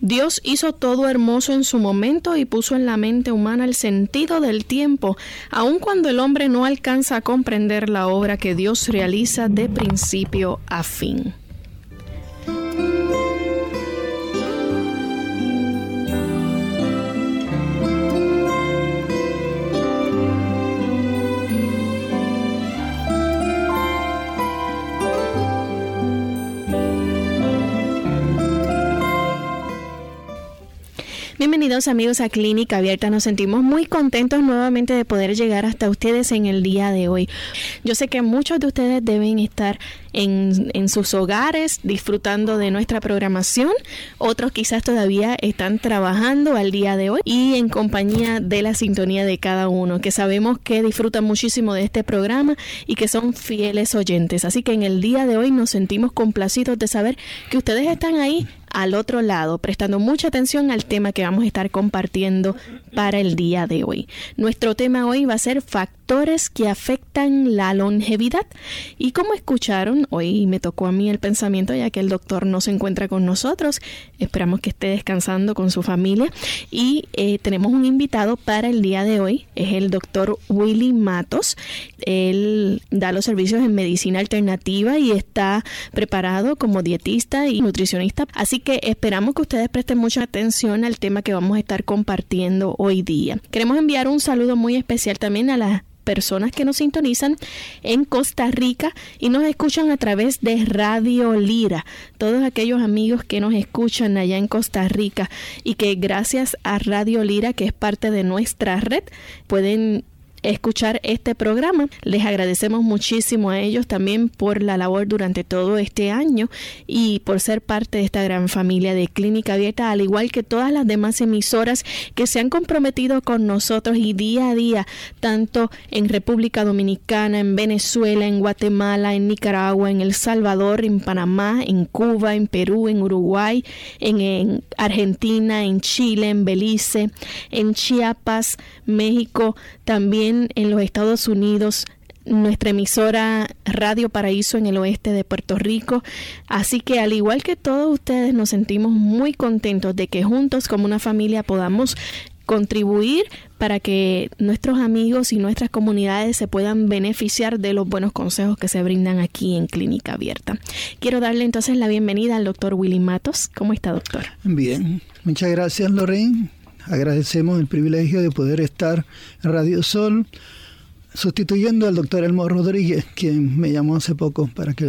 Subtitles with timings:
[0.00, 4.40] Dios hizo todo hermoso en su momento y puso en la mente humana el sentido
[4.40, 5.16] del tiempo,
[5.50, 10.60] aun cuando el hombre no alcanza a comprender la obra que Dios realiza de principio
[10.66, 11.34] a fin.
[31.66, 33.10] Bienvenidos amigos a Clínica Abierta.
[33.10, 37.28] Nos sentimos muy contentos nuevamente de poder llegar hasta ustedes en el día de hoy.
[37.82, 39.80] Yo sé que muchos de ustedes deben estar
[40.12, 43.72] en, en sus hogares disfrutando de nuestra programación.
[44.18, 49.24] Otros quizás todavía están trabajando al día de hoy y en compañía de la sintonía
[49.24, 52.54] de cada uno, que sabemos que disfrutan muchísimo de este programa
[52.86, 54.44] y que son fieles oyentes.
[54.44, 57.18] Así que en el día de hoy nos sentimos complacidos de saber
[57.50, 61.46] que ustedes están ahí al otro lado, prestando mucha atención al tema que vamos a
[61.46, 62.56] estar compartiendo
[62.94, 64.06] para el día de hoy.
[64.36, 66.05] Nuestro tema hoy va a ser factores
[66.52, 68.46] que afectan la longevidad.
[68.96, 72.60] Y como escucharon, hoy me tocó a mí el pensamiento ya que el doctor no
[72.60, 73.80] se encuentra con nosotros.
[74.18, 76.32] Esperamos que esté descansando con su familia.
[76.70, 81.56] Y eh, tenemos un invitado para el día de hoy, es el doctor Willy Matos.
[81.98, 88.26] Él da los servicios en medicina alternativa y está preparado como dietista y nutricionista.
[88.32, 92.76] Así que esperamos que ustedes presten mucha atención al tema que vamos a estar compartiendo
[92.78, 93.38] hoy día.
[93.50, 97.36] Queremos enviar un saludo muy especial también a las personas que nos sintonizan
[97.82, 101.84] en Costa Rica y nos escuchan a través de Radio Lira.
[102.16, 105.28] Todos aquellos amigos que nos escuchan allá en Costa Rica
[105.64, 109.02] y que gracias a Radio Lira, que es parte de nuestra red,
[109.48, 110.04] pueden
[110.50, 111.88] escuchar este programa.
[112.02, 116.48] Les agradecemos muchísimo a ellos también por la labor durante todo este año
[116.86, 120.72] y por ser parte de esta gran familia de Clínica Abierta, al igual que todas
[120.72, 124.86] las demás emisoras que se han comprometido con nosotros y día a día,
[125.20, 131.62] tanto en República Dominicana, en Venezuela, en Guatemala, en Nicaragua, en El Salvador, en Panamá,
[131.66, 133.64] en Cuba, en Perú, en Uruguay,
[134.00, 137.10] en, en Argentina, en Chile, en Belice,
[137.50, 139.56] en Chiapas, México,
[139.86, 141.86] también en los Estados Unidos,
[142.26, 146.02] nuestra emisora Radio Paraíso en el oeste de Puerto Rico.
[146.48, 150.84] Así que al igual que todos ustedes nos sentimos muy contentos de que juntos como
[150.84, 151.96] una familia podamos
[152.46, 153.24] contribuir
[153.58, 158.68] para que nuestros amigos y nuestras comunidades se puedan beneficiar de los buenos consejos que
[158.68, 160.58] se brindan aquí en Clínica Abierta.
[160.98, 163.48] Quiero darle entonces la bienvenida al doctor Willy Matos.
[163.54, 164.26] ¿Cómo está, doctor?
[164.42, 166.50] Bien, muchas gracias, Lorraine.
[166.86, 169.04] Agradecemos el privilegio de poder estar
[169.42, 170.26] en Radio Sol
[171.14, 174.86] sustituyendo al doctor Elmo Rodríguez, quien me llamó hace poco para que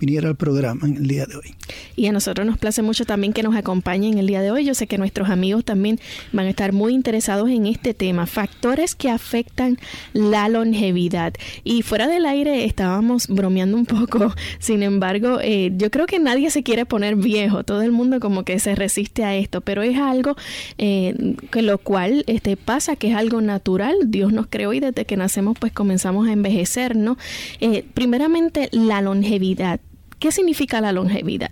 [0.00, 1.54] viniera al programa en el día de hoy.
[1.94, 4.64] Y a nosotros nos place mucho también que nos acompañen el día de hoy.
[4.64, 6.00] Yo sé que nuestros amigos también
[6.32, 9.78] van a estar muy interesados en este tema, factores que afectan
[10.12, 11.34] la longevidad.
[11.62, 16.50] Y fuera del aire estábamos bromeando un poco, sin embargo, eh, yo creo que nadie
[16.50, 19.98] se quiere poner viejo, todo el mundo como que se resiste a esto, pero es
[19.98, 20.36] algo
[20.78, 25.04] eh, que lo cual este, pasa, que es algo natural, Dios nos creó y desde
[25.04, 27.18] que nacemos pues comenzamos a envejecer, ¿no?
[27.60, 29.80] Eh, primeramente, la longevidad.
[30.20, 31.50] ¿Qué significa la longevidad?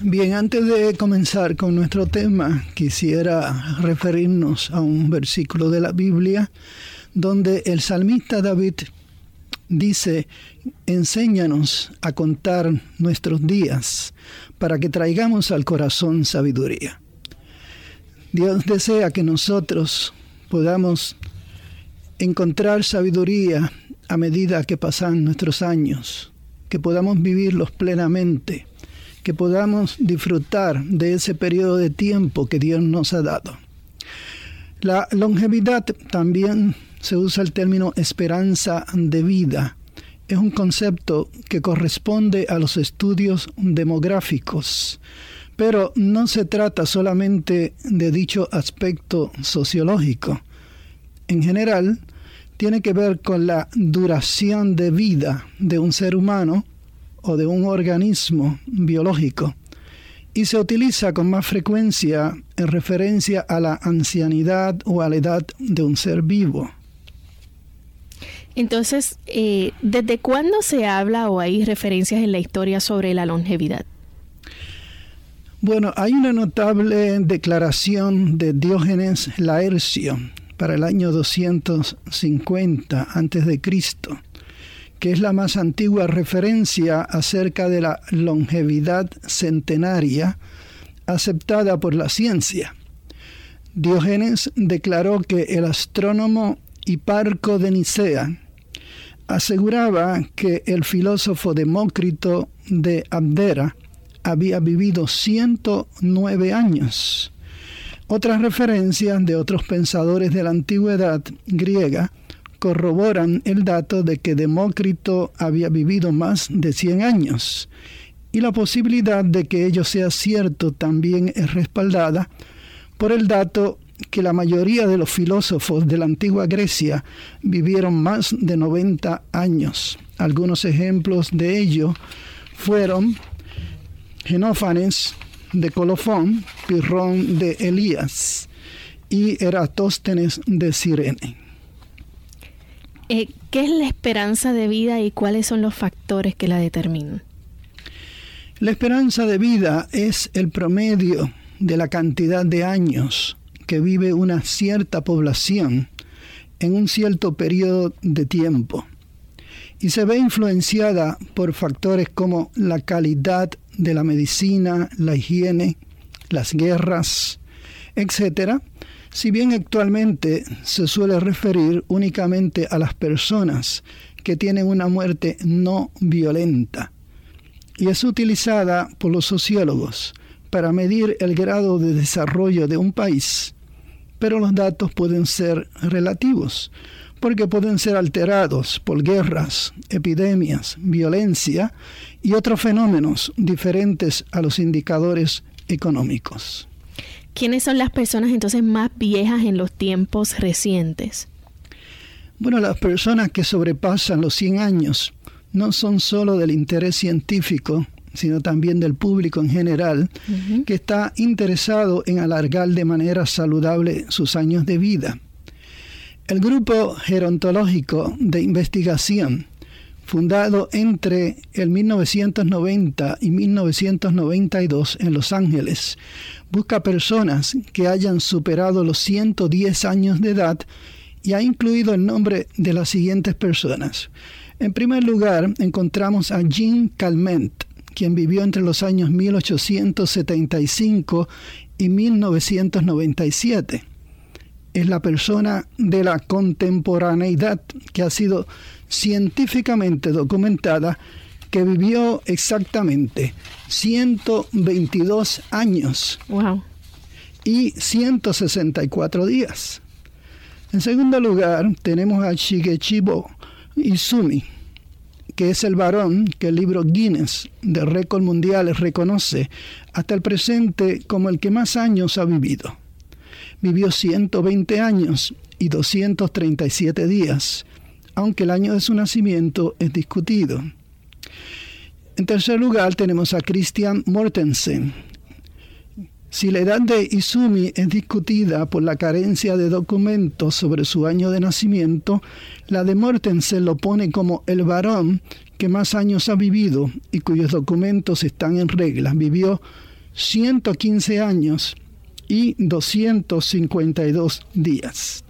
[0.00, 6.50] Bien, antes de comenzar con nuestro tema, quisiera referirnos a un versículo de la Biblia
[7.14, 8.74] donde el salmista David
[9.68, 10.26] dice,
[10.86, 14.12] enséñanos a contar nuestros días
[14.58, 17.00] para que traigamos al corazón sabiduría.
[18.32, 20.12] Dios desea que nosotros
[20.48, 21.16] podamos
[22.18, 23.72] encontrar sabiduría
[24.08, 26.32] a medida que pasan nuestros años,
[26.68, 28.66] que podamos vivirlos plenamente,
[29.22, 33.56] que podamos disfrutar de ese periodo de tiempo que Dios nos ha dado.
[34.80, 39.76] La longevidad también se usa el término esperanza de vida.
[40.28, 45.00] Es un concepto que corresponde a los estudios demográficos,
[45.56, 50.40] pero no se trata solamente de dicho aspecto sociológico.
[51.26, 51.98] En general,
[52.58, 56.64] tiene que ver con la duración de vida de un ser humano
[57.22, 59.54] o de un organismo biológico
[60.34, 65.46] y se utiliza con más frecuencia en referencia a la ancianidad o a la edad
[65.58, 66.70] de un ser vivo.
[68.56, 73.86] Entonces, eh, ¿desde cuándo se habla o hay referencias en la historia sobre la longevidad?
[75.60, 80.18] Bueno, hay una notable declaración de Diógenes Laercio
[80.58, 83.60] para el año 250 a.C.,
[84.98, 90.38] que es la más antigua referencia acerca de la longevidad centenaria
[91.06, 92.74] aceptada por la ciencia.
[93.74, 98.40] Diógenes declaró que el astrónomo Hiparco de Nicea
[99.28, 103.76] aseguraba que el filósofo Demócrito de Abdera
[104.24, 107.32] había vivido 109 años.
[108.10, 112.10] Otras referencias de otros pensadores de la antigüedad griega
[112.58, 117.68] corroboran el dato de que Demócrito había vivido más de 100 años,
[118.32, 122.30] y la posibilidad de que ello sea cierto también es respaldada
[122.96, 123.78] por el dato
[124.10, 127.04] que la mayoría de los filósofos de la antigua Grecia
[127.42, 129.98] vivieron más de 90 años.
[130.16, 131.94] Algunos ejemplos de ello
[132.54, 133.16] fueron
[134.24, 135.14] Genófanes
[135.52, 138.48] de Colofón, Pirrón de Elías
[139.08, 141.36] y Eratóstenes de Sirene.
[143.08, 147.22] Eh, ¿Qué es la esperanza de vida y cuáles son los factores que la determinan?
[148.60, 153.36] La esperanza de vida es el promedio de la cantidad de años
[153.66, 155.88] que vive una cierta población
[156.58, 158.84] en un cierto periodo de tiempo
[159.80, 165.78] y se ve influenciada por factores como la calidad de la medicina, la higiene,
[166.28, 167.40] las guerras,
[167.96, 168.60] etc.,
[169.10, 173.82] si bien actualmente se suele referir únicamente a las personas
[174.22, 176.92] que tienen una muerte no violenta,
[177.78, 180.12] y es utilizada por los sociólogos
[180.50, 183.54] para medir el grado de desarrollo de un país
[184.18, 186.72] pero los datos pueden ser relativos,
[187.20, 191.72] porque pueden ser alterados por guerras, epidemias, violencia
[192.22, 196.68] y otros fenómenos diferentes a los indicadores económicos.
[197.34, 201.28] ¿Quiénes son las personas entonces más viejas en los tiempos recientes?
[202.38, 205.12] Bueno, las personas que sobrepasan los 100 años
[205.52, 210.10] no son solo del interés científico, sino también del público en general,
[210.66, 215.18] que está interesado en alargar de manera saludable sus años de vida.
[216.26, 219.46] El grupo gerontológico de investigación,
[220.08, 225.98] fundado entre el 1990 y 1992 en Los Ángeles,
[226.50, 230.58] busca personas que hayan superado los 110 años de edad
[231.22, 234.08] y ha incluido el nombre de las siguientes personas.
[234.58, 241.28] En primer lugar, encontramos a Jean Calment, quien vivió entre los años 1875
[241.76, 243.84] y 1997.
[244.72, 247.60] Es la persona de la contemporaneidad
[247.92, 248.46] que ha sido
[248.88, 250.98] científicamente documentada
[251.50, 253.34] que vivió exactamente
[253.68, 256.18] 122 años
[257.44, 259.80] y 164 días.
[260.72, 263.30] En segundo lugar, tenemos a Shigechibo
[263.76, 264.44] Izumi,
[265.34, 269.48] que es el varón que el libro Guinness de récord mundiales reconoce
[269.94, 272.76] hasta el presente como el que más años ha vivido.
[273.62, 277.64] Vivió 120 años y 237 días,
[278.18, 280.60] aunque el año de su nacimiento es discutido.
[282.16, 284.92] En tercer lugar tenemos a Christian Mortensen,
[286.30, 291.30] si la edad de Izumi es discutida por la carencia de documentos sobre su año
[291.30, 292.20] de nacimiento,
[292.66, 295.22] la de Mortensen lo pone como el varón
[295.56, 299.14] que más años ha vivido y cuyos documentos están en regla.
[299.14, 299.62] Vivió
[300.14, 301.76] 115 años
[302.26, 305.24] y 252 días.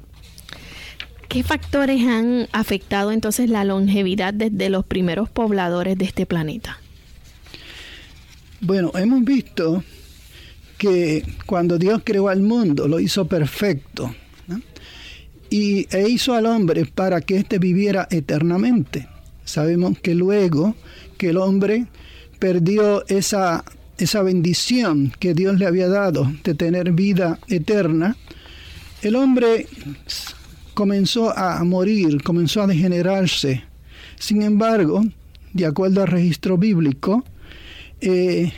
[1.28, 6.80] ¿Qué factores han afectado entonces la longevidad desde los primeros pobladores de este planeta?
[8.60, 9.84] Bueno, hemos visto
[10.78, 14.14] que cuando Dios creó al mundo lo hizo perfecto
[15.50, 19.08] y e hizo al hombre para que éste viviera eternamente.
[19.44, 20.76] Sabemos que luego
[21.16, 21.86] que el hombre
[22.38, 23.64] perdió esa,
[23.98, 28.16] esa bendición que Dios le había dado de tener vida eterna,
[29.02, 29.66] el hombre
[30.78, 33.64] comenzó a morir, comenzó a degenerarse.
[34.16, 35.04] Sin embargo,
[35.52, 37.24] de acuerdo al registro bíblico,
[38.00, 38.52] eh,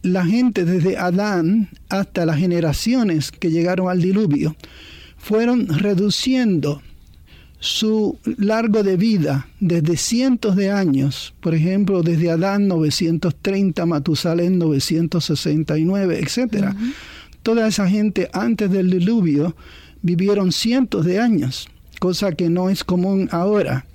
[0.00, 4.56] la gente desde Adán hasta las generaciones que llegaron al diluvio
[5.18, 6.80] fueron reduciendo
[7.60, 16.18] su largo de vida desde cientos de años, por ejemplo, desde Adán 930, Matusalén 969,
[16.18, 16.74] etc.
[17.42, 19.54] Toda esa gente antes del diluvio
[20.02, 21.68] vivieron cientos de años,
[21.98, 23.86] cosa que no es común ahora.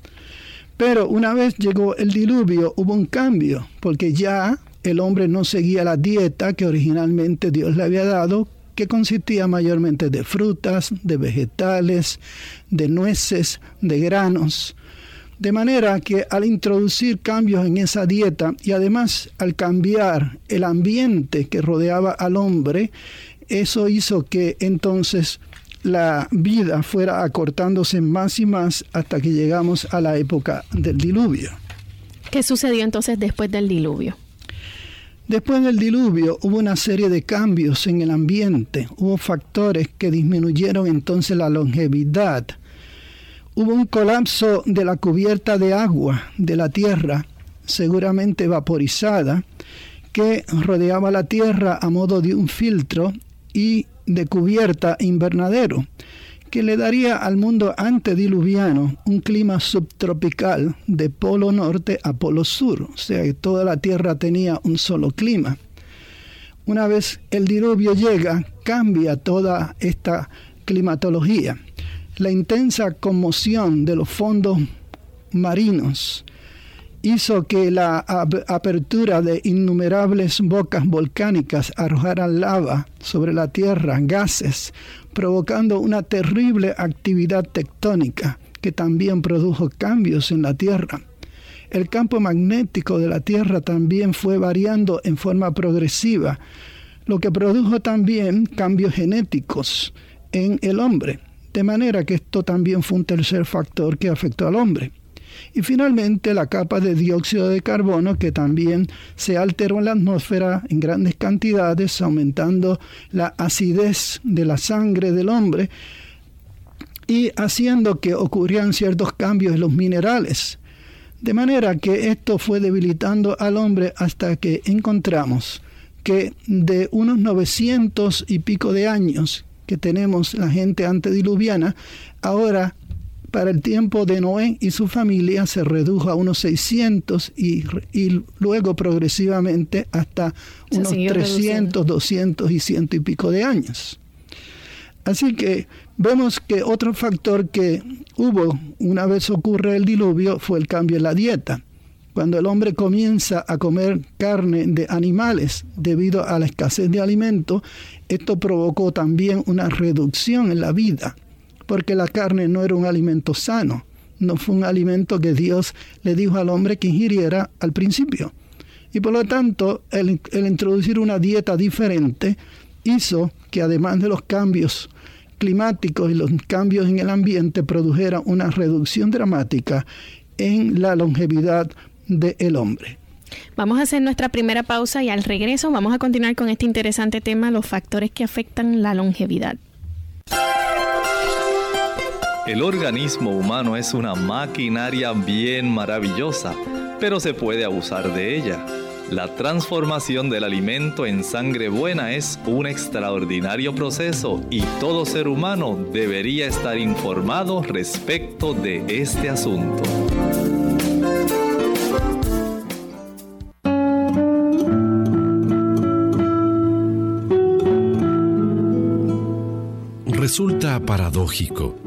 [0.78, 5.84] Pero una vez llegó el diluvio hubo un cambio, porque ya el hombre no seguía
[5.84, 12.20] la dieta que originalmente Dios le había dado, que consistía mayormente de frutas, de vegetales,
[12.70, 14.76] de nueces, de granos.
[15.40, 21.48] De manera que al introducir cambios en esa dieta y además al cambiar el ambiente
[21.48, 22.92] que rodeaba al hombre,
[23.48, 25.40] eso hizo que entonces
[25.84, 31.52] la vida fuera acortándose más y más hasta que llegamos a la época del diluvio.
[32.32, 34.18] ¿Qué sucedió entonces después del diluvio?
[35.28, 40.88] Después del diluvio hubo una serie de cambios en el ambiente, hubo factores que disminuyeron
[40.88, 42.48] entonces la longevidad.
[43.54, 47.26] Hubo un colapso de la cubierta de agua de la tierra,
[47.66, 49.44] seguramente vaporizada,
[50.14, 53.12] que rodeaba la tierra a modo de un filtro
[53.58, 55.88] y de cubierta invernadero,
[56.52, 62.84] que le daría al mundo antediluviano un clima subtropical de polo norte a polo sur,
[62.84, 65.58] o sea que toda la tierra tenía un solo clima.
[66.68, 70.30] Una vez el diluvio llega, cambia toda esta
[70.66, 71.58] climatología.
[72.18, 74.60] La intensa conmoción de los fondos
[75.32, 76.26] marinos
[77.02, 84.74] hizo que la apertura de innumerables bocas volcánicas arrojaran lava sobre la Tierra, gases,
[85.14, 91.02] provocando una terrible actividad tectónica que también produjo cambios en la Tierra.
[91.70, 96.40] El campo magnético de la Tierra también fue variando en forma progresiva,
[97.06, 99.94] lo que produjo también cambios genéticos
[100.32, 101.20] en el hombre,
[101.54, 104.92] de manera que esto también fue un tercer factor que afectó al hombre.
[105.54, 110.64] Y finalmente la capa de dióxido de carbono que también se alteró en la atmósfera
[110.70, 112.80] en grandes cantidades, aumentando
[113.12, 115.70] la acidez de la sangre del hombre
[117.08, 120.60] y haciendo que ocurrieran ciertos cambios en los minerales.
[121.22, 125.62] De manera que esto fue debilitando al hombre hasta que encontramos
[126.04, 131.76] que de unos 900 y pico de años que tenemos la gente antediluviana,
[132.22, 132.76] ahora
[133.32, 138.24] para el tiempo de Noé y su familia se redujo a unos 600 y, y
[138.40, 140.34] luego progresivamente hasta
[140.72, 144.00] unos 300, 200 y ciento y pico de años.
[145.04, 145.68] Así que
[145.98, 147.82] vemos que otro factor que
[148.18, 151.64] hubo una vez ocurre el diluvio fue el cambio en la dieta.
[152.14, 157.62] Cuando el hombre comienza a comer carne de animales debido a la escasez de alimento,
[158.10, 161.16] esto provocó también una reducción en la vida
[161.68, 163.86] porque la carne no era un alimento sano,
[164.20, 168.34] no fue un alimento que Dios le dijo al hombre que ingiriera al principio.
[168.94, 172.38] Y por lo tanto, el, introducir una dieta diferente
[172.84, 174.90] hizo que además de los cambios
[175.38, 179.86] climáticos y los cambios en el ambiente produjera una reducción dramática
[180.38, 181.70] en la longevidad
[182.08, 182.98] del hombre.
[183.56, 187.22] Vamos a hacer nuestra primera pausa y al regreso vamos a continuar con este interesante
[187.22, 189.58] tema, los factores que afectan la longevidad.
[192.48, 196.56] El organismo humano es una maquinaria bien maravillosa,
[196.98, 198.66] pero se puede abusar de ella.
[199.12, 205.78] La transformación del alimento en sangre buena es un extraordinario proceso y todo ser humano
[205.92, 209.84] debería estar informado respecto de este asunto.
[220.06, 221.87] Resulta paradójico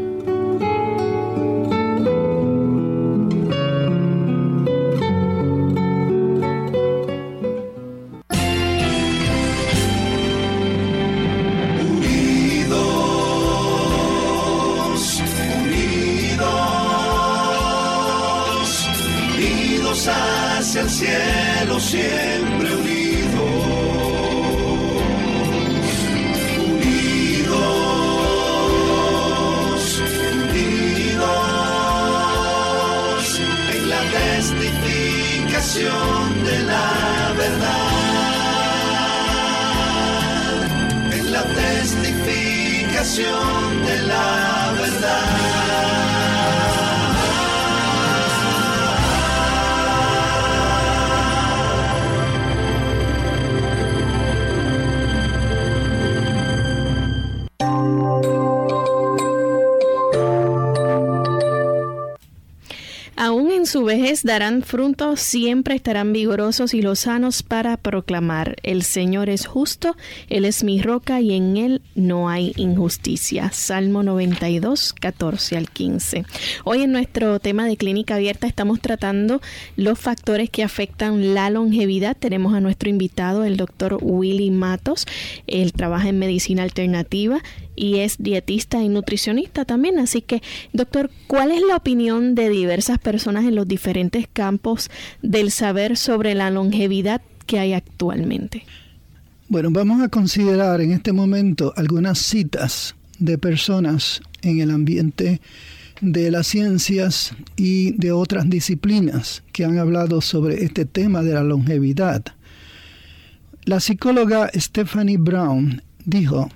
[63.91, 69.95] Su darán frutos, siempre estarán vigorosos y lozanos para proclamar, el Señor es justo,
[70.29, 73.51] Él es mi roca y en Él no hay injusticia.
[73.53, 76.25] Salmo 92, 14 al 15.
[76.65, 79.41] Hoy en nuestro tema de clínica abierta estamos tratando
[79.77, 82.17] los factores que afectan la longevidad.
[82.17, 85.05] Tenemos a nuestro invitado, el doctor Willy Matos.
[85.47, 87.41] Él trabaja en medicina alternativa
[87.75, 89.97] y es dietista y nutricionista también.
[89.99, 90.41] Así que,
[90.73, 94.00] doctor, ¿cuál es la opinión de diversas personas en los diferentes
[94.33, 94.89] campos
[95.21, 98.63] del saber sobre la longevidad que hay actualmente?
[99.47, 105.41] Bueno, vamos a considerar en este momento algunas citas de personas en el ambiente
[106.01, 111.43] de las ciencias y de otras disciplinas que han hablado sobre este tema de la
[111.43, 112.23] longevidad.
[113.65, 116.49] La psicóloga Stephanie Brown dijo,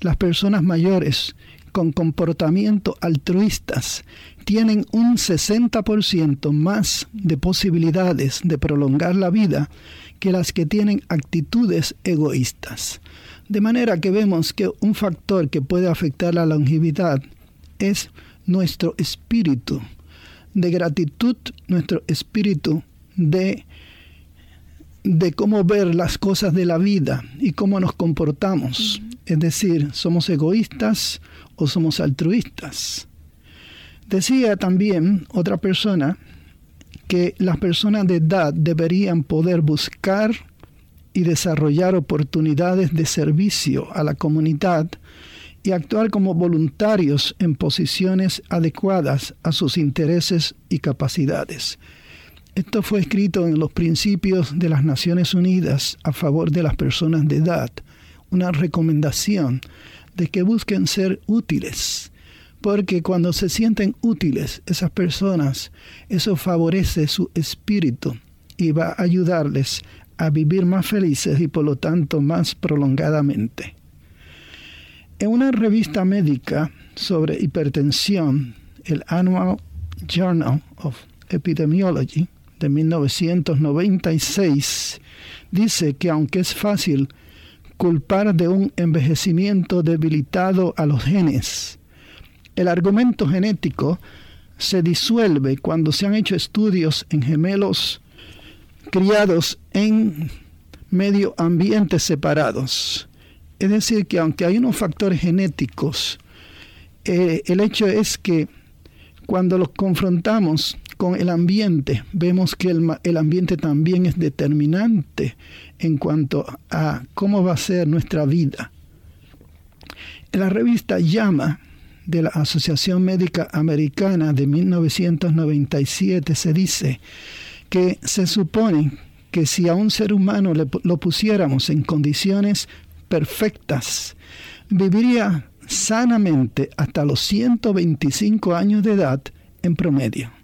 [0.00, 1.34] las personas mayores
[1.70, 4.04] con comportamiento altruistas
[4.44, 9.70] tienen un 60% más de posibilidades de prolongar la vida
[10.18, 13.00] que las que tienen actitudes egoístas.
[13.48, 17.22] De manera que vemos que un factor que puede afectar la longevidad
[17.78, 18.10] es
[18.46, 19.80] nuestro espíritu
[20.54, 21.36] de gratitud,
[21.68, 22.82] nuestro espíritu
[23.16, 23.64] de
[25.02, 29.00] de cómo ver las cosas de la vida y cómo nos comportamos.
[29.26, 31.20] Es decir, ¿somos egoístas
[31.60, 33.06] o somos altruistas?
[34.08, 36.18] Decía también otra persona
[37.06, 40.32] que las personas de edad deberían poder buscar
[41.12, 44.88] y desarrollar oportunidades de servicio a la comunidad
[45.62, 51.78] y actuar como voluntarios en posiciones adecuadas a sus intereses y capacidades.
[52.54, 57.28] Esto fue escrito en los principios de las Naciones Unidas a favor de las personas
[57.28, 57.70] de edad,
[58.30, 59.60] una recomendación
[60.20, 62.12] de que busquen ser útiles,
[62.60, 65.72] porque cuando se sienten útiles esas personas,
[66.10, 68.18] eso favorece su espíritu
[68.58, 69.80] y va a ayudarles
[70.18, 73.76] a vivir más felices y por lo tanto más prolongadamente.
[75.18, 78.54] En una revista médica sobre hipertensión,
[78.84, 79.56] el Annual
[80.06, 80.98] Journal of
[81.30, 82.28] Epidemiology,
[82.58, 85.00] de 1996
[85.50, 87.08] dice que aunque es fácil
[87.80, 91.78] culpar de un envejecimiento debilitado a los genes,
[92.54, 93.98] el argumento genético
[94.58, 98.02] se disuelve cuando se han hecho estudios en gemelos
[98.90, 100.30] criados en
[100.90, 103.08] medio ambientes separados.
[103.58, 106.18] Es decir, que aunque hay unos factores genéticos,
[107.06, 108.46] eh, el hecho es que
[109.24, 115.34] cuando los confrontamos con el ambiente, vemos que el, ambiente también es determinante
[115.80, 118.70] en cuanto a cómo va a ser nuestra vida.
[120.32, 121.60] En la revista Llama
[122.06, 127.00] de la Asociación Médica Americana de 1997 se dice
[127.68, 128.92] que se supone
[129.30, 132.68] que si a un ser humano lo pusiéramos en condiciones
[133.08, 134.16] perfectas,
[134.68, 139.22] viviría sanamente hasta los 125 años de edad
[139.62, 140.39] en promedio.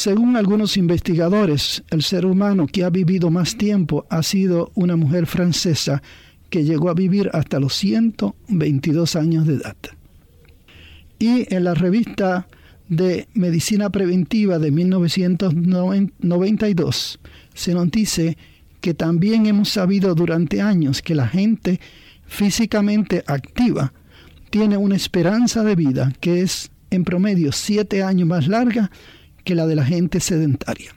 [0.00, 5.26] Según algunos investigadores, el ser humano que ha vivido más tiempo ha sido una mujer
[5.26, 6.02] francesa
[6.48, 9.76] que llegó a vivir hasta los 122 años de edad.
[11.18, 12.48] Y en la revista
[12.88, 17.20] de Medicina Preventiva de 1992
[17.52, 18.38] se nos dice
[18.80, 21.78] que también hemos sabido durante años que la gente
[22.24, 23.92] físicamente activa
[24.48, 28.90] tiene una esperanza de vida que es en promedio siete años más larga
[29.44, 30.94] que la de la gente sedentaria.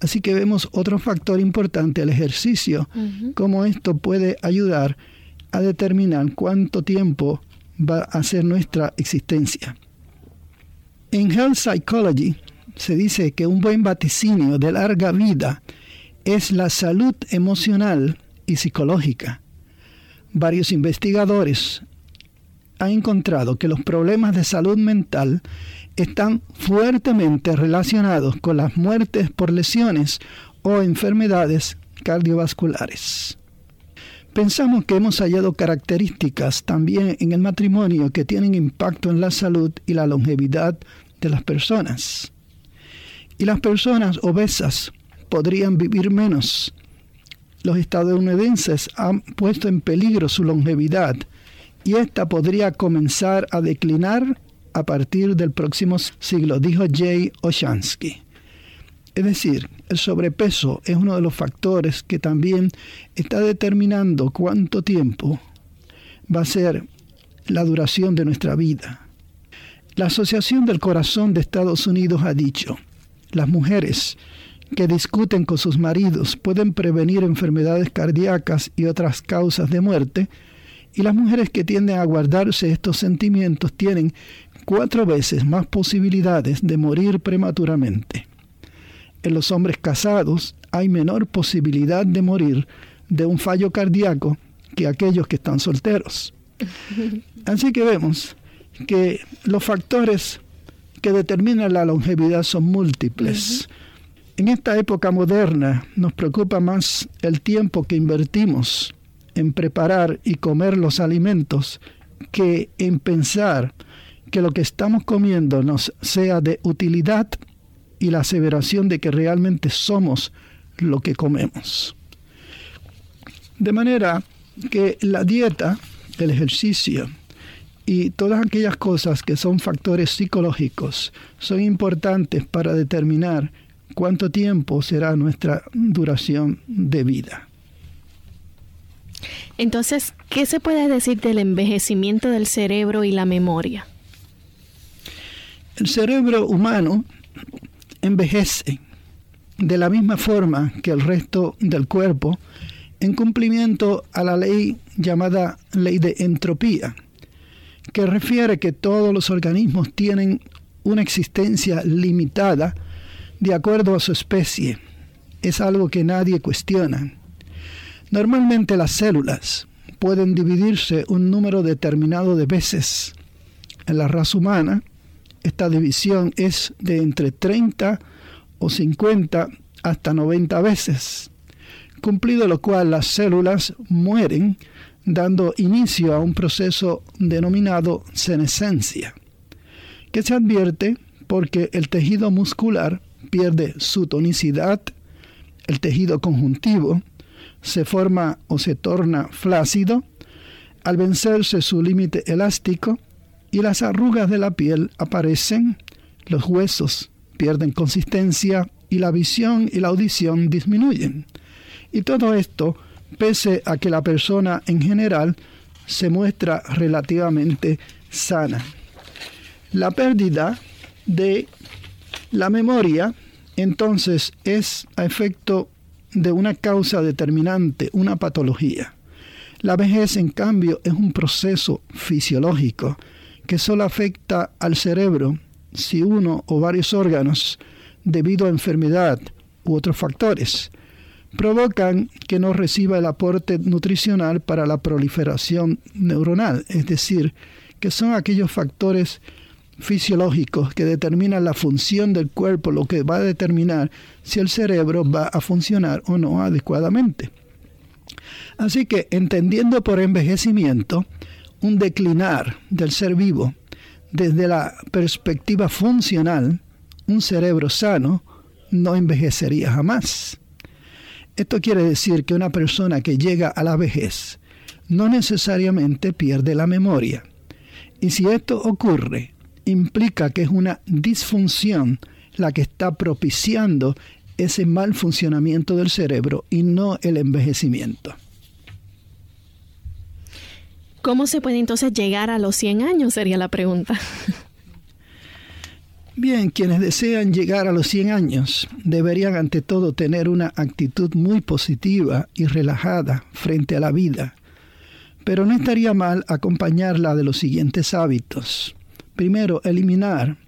[0.00, 2.88] Así que vemos otro factor importante, el ejercicio,
[3.34, 4.96] cómo esto puede ayudar
[5.50, 7.40] a determinar cuánto tiempo
[7.78, 9.76] va a ser nuestra existencia.
[11.10, 12.36] En Health Psychology
[12.76, 15.62] se dice que un buen vaticinio de larga vida
[16.24, 19.40] es la salud emocional y psicológica.
[20.32, 21.82] Varios investigadores
[22.78, 25.42] han encontrado que los problemas de salud mental
[26.02, 30.20] están fuertemente relacionados con las muertes por lesiones
[30.62, 33.38] o enfermedades cardiovasculares.
[34.32, 39.72] Pensamos que hemos hallado características también en el matrimonio que tienen impacto en la salud
[39.86, 40.78] y la longevidad
[41.20, 42.32] de las personas.
[43.36, 44.92] Y las personas obesas
[45.28, 46.72] podrían vivir menos.
[47.64, 51.16] Los estadounidenses han puesto en peligro su longevidad
[51.82, 54.38] y esta podría comenzar a declinar
[54.78, 58.22] a partir del próximo siglo, dijo Jay Oshansky.
[59.14, 62.70] Es decir, el sobrepeso es uno de los factores que también
[63.16, 65.40] está determinando cuánto tiempo
[66.34, 66.86] va a ser
[67.46, 69.06] la duración de nuestra vida.
[69.96, 72.78] La Asociación del Corazón de Estados Unidos ha dicho,
[73.32, 74.16] las mujeres
[74.76, 80.28] que discuten con sus maridos pueden prevenir enfermedades cardíacas y otras causas de muerte,
[80.94, 84.12] y las mujeres que tienden a guardarse estos sentimientos tienen
[84.68, 88.28] cuatro veces más posibilidades de morir prematuramente
[89.22, 92.68] en los hombres casados hay menor posibilidad de morir
[93.08, 94.36] de un fallo cardíaco
[94.74, 96.34] que aquellos que están solteros.
[97.46, 98.36] Así que vemos
[98.86, 100.40] que los factores
[101.00, 103.68] que determinan la longevidad son múltiples.
[104.36, 108.94] En esta época moderna nos preocupa más el tiempo que invertimos
[109.34, 111.80] en preparar y comer los alimentos
[112.30, 113.74] que en pensar
[114.28, 117.28] que lo que estamos comiendo nos sea de utilidad
[117.98, 120.32] y la aseveración de que realmente somos
[120.78, 121.96] lo que comemos.
[123.58, 124.22] De manera
[124.70, 125.78] que la dieta,
[126.18, 127.08] el ejercicio
[127.86, 133.50] y todas aquellas cosas que son factores psicológicos son importantes para determinar
[133.94, 137.48] cuánto tiempo será nuestra duración de vida.
[139.56, 143.86] Entonces, ¿qué se puede decir del envejecimiento del cerebro y la memoria?
[145.78, 147.04] El cerebro humano
[148.02, 148.80] envejece
[149.58, 152.36] de la misma forma que el resto del cuerpo
[152.98, 156.96] en cumplimiento a la ley llamada ley de entropía,
[157.92, 160.40] que refiere que todos los organismos tienen
[160.82, 162.74] una existencia limitada
[163.38, 164.78] de acuerdo a su especie.
[165.42, 167.14] Es algo que nadie cuestiona.
[168.10, 169.68] Normalmente las células
[170.00, 173.12] pueden dividirse un número determinado de veces.
[173.86, 174.82] En la raza humana,
[175.42, 177.98] esta división es de entre 30
[178.58, 179.48] o 50
[179.82, 181.30] hasta 90 veces,
[182.02, 184.58] cumplido lo cual las células mueren
[185.04, 189.14] dando inicio a un proceso denominado senescencia,
[190.12, 190.96] que se advierte
[191.26, 194.82] porque el tejido muscular pierde su tonicidad,
[195.66, 197.02] el tejido conjuntivo
[197.62, 200.04] se forma o se torna flácido,
[200.84, 202.98] al vencerse su límite elástico,
[203.50, 205.78] y las arrugas de la piel aparecen,
[206.26, 211.26] los huesos pierden consistencia y la visión y la audición disminuyen.
[211.92, 212.76] Y todo esto
[213.16, 215.36] pese a que la persona en general
[215.86, 217.78] se muestra relativamente
[218.10, 218.62] sana.
[219.72, 220.58] La pérdida
[221.06, 221.46] de
[222.30, 223.14] la memoria
[223.56, 225.70] entonces es a efecto
[226.12, 228.94] de una causa determinante, una patología.
[229.60, 232.96] La vejez, en cambio, es un proceso fisiológico
[233.48, 235.38] que solo afecta al cerebro
[235.72, 237.58] si uno o varios órganos,
[238.04, 239.18] debido a enfermedad
[239.64, 240.70] u otros factores,
[241.34, 247.32] provocan que no reciba el aporte nutricional para la proliferación neuronal, es decir,
[247.80, 249.22] que son aquellos factores
[249.78, 253.90] fisiológicos que determinan la función del cuerpo, lo que va a determinar
[254.22, 257.30] si el cerebro va a funcionar o no adecuadamente.
[258.58, 261.06] Así que entendiendo por envejecimiento,
[261.60, 263.54] un declinar del ser vivo
[264.12, 266.60] desde la perspectiva funcional,
[267.06, 268.22] un cerebro sano
[268.70, 270.38] no envejecería jamás.
[271.36, 274.38] Esto quiere decir que una persona que llega a la vejez
[274.88, 277.22] no necesariamente pierde la memoria.
[278.00, 282.00] Y si esto ocurre, implica que es una disfunción
[282.36, 283.94] la que está propiciando
[284.36, 288.14] ese mal funcionamiento del cerebro y no el envejecimiento.
[291.02, 293.14] ¿Cómo se puede entonces llegar a los 100 años?
[293.14, 293.98] Sería la pregunta.
[296.16, 301.40] Bien, quienes desean llegar a los 100 años deberían ante todo tener una actitud muy
[301.40, 304.34] positiva y relajada frente a la vida,
[305.22, 308.74] Pero no estaría mal acompañarla de los siguientes hábitos.
[309.14, 310.38] Primero, eliminar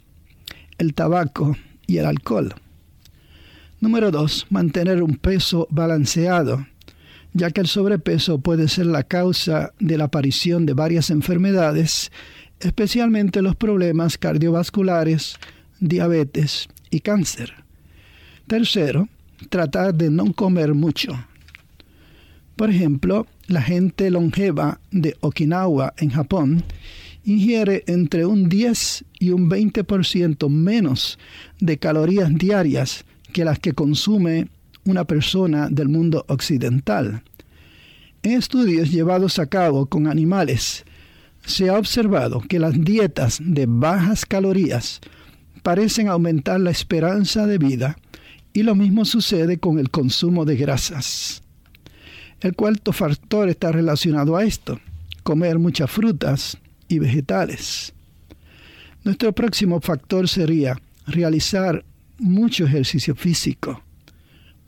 [0.79, 2.55] el tabaco y el alcohol.
[3.81, 6.67] Número dos, mantener un peso balanceado,
[7.33, 12.11] ya que el sobrepeso puede ser la causa de la aparición de varias enfermedades,
[12.61, 15.37] especialmente los problemas cardiovasculares,
[15.81, 17.53] diabetes y cáncer.
[18.47, 19.09] Tercero,
[19.49, 21.13] tratar de no comer mucho.
[22.57, 26.65] Por ejemplo, la gente longeva de Okinawa en Japón
[27.25, 31.19] ingiere entre un 10 y un 20% menos
[31.59, 34.49] de calorías diarias que las que consume
[34.91, 37.23] una persona del mundo occidental.
[38.23, 40.85] En estudios llevados a cabo con animales,
[41.45, 45.01] se ha observado que las dietas de bajas calorías
[45.63, 47.97] parecen aumentar la esperanza de vida
[48.53, 51.43] y lo mismo sucede con el consumo de grasas.
[52.41, 54.81] El cuarto factor está relacionado a esto,
[55.23, 57.93] comer muchas frutas y vegetales.
[59.05, 60.77] Nuestro próximo factor sería
[61.07, 61.85] realizar
[62.19, 63.83] mucho ejercicio físico.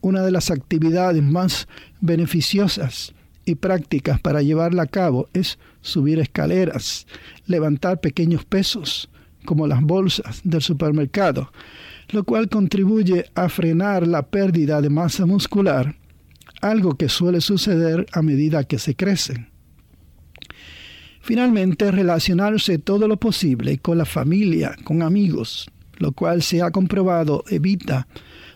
[0.02, 1.68] Una de las actividades más
[2.00, 7.06] beneficiosas y prácticas para llevarla a cabo es subir escaleras,
[7.46, 9.08] levantar pequeños pesos,
[9.44, 11.52] como las bolsas del supermercado,
[12.10, 15.96] lo cual contribuye a frenar la pérdida de masa muscular,
[16.60, 19.46] algo que suele suceder a medida que se crece.
[21.20, 27.44] Finalmente, relacionarse todo lo posible con la familia, con amigos, lo cual se ha comprobado
[27.48, 28.08] evita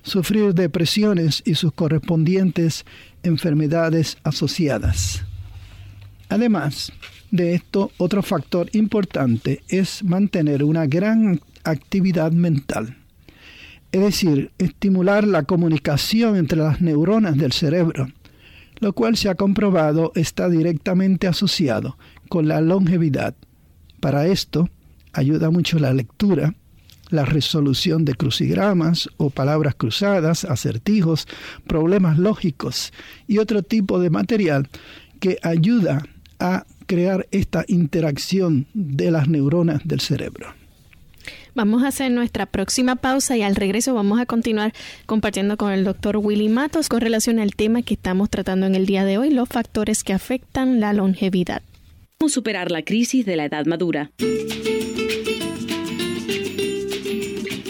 [0.06, 2.86] sufrir depresiones y sus correspondientes
[3.22, 5.22] enfermedades asociadas.
[6.30, 6.92] Además
[7.30, 12.96] de esto, otro factor importante es mantener una gran actividad mental
[13.96, 18.08] es decir, estimular la comunicación entre las neuronas del cerebro,
[18.78, 21.96] lo cual se ha comprobado está directamente asociado
[22.28, 23.34] con la longevidad.
[24.00, 24.68] Para esto
[25.14, 26.54] ayuda mucho la lectura,
[27.10, 31.26] la resolución de crucigramas o palabras cruzadas, acertijos,
[31.66, 32.92] problemas lógicos
[33.26, 34.68] y otro tipo de material
[35.20, 36.02] que ayuda
[36.38, 40.54] a crear esta interacción de las neuronas del cerebro.
[41.54, 44.74] Vamos a hacer nuestra próxima pausa y al regreso vamos a continuar
[45.06, 48.84] compartiendo con el doctor Willy Matos con relación al tema que estamos tratando en el
[48.84, 51.62] día de hoy, los factores que afectan la longevidad.
[52.18, 54.10] ¿Cómo superar la crisis de la edad madura?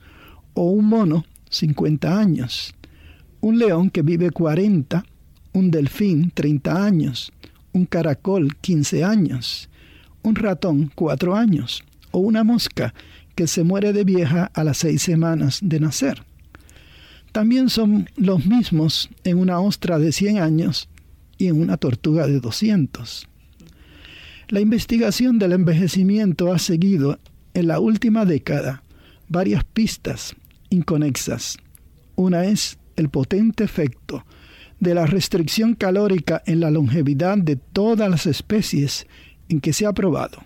[0.55, 2.75] o un mono, 50 años,
[3.41, 5.05] un león que vive 40,
[5.53, 7.33] un delfín, 30 años,
[7.73, 9.69] un caracol, 15 años,
[10.23, 11.83] un ratón, 4 años,
[12.13, 12.95] o una mosca
[13.35, 16.25] que se muere de vieja a las 6 semanas de nacer.
[17.33, 20.89] También son los mismos en una ostra de 100 años
[21.39, 23.29] y en una tortuga de 200.
[24.49, 27.21] La investigación del envejecimiento ha seguido
[27.55, 28.83] en la última década
[29.29, 30.35] varias pistas
[30.71, 31.59] inconexas.
[32.17, 34.25] Una es el potente efecto
[34.79, 39.07] de la restricción calórica en la longevidad de todas las especies
[39.49, 40.43] en que se ha probado.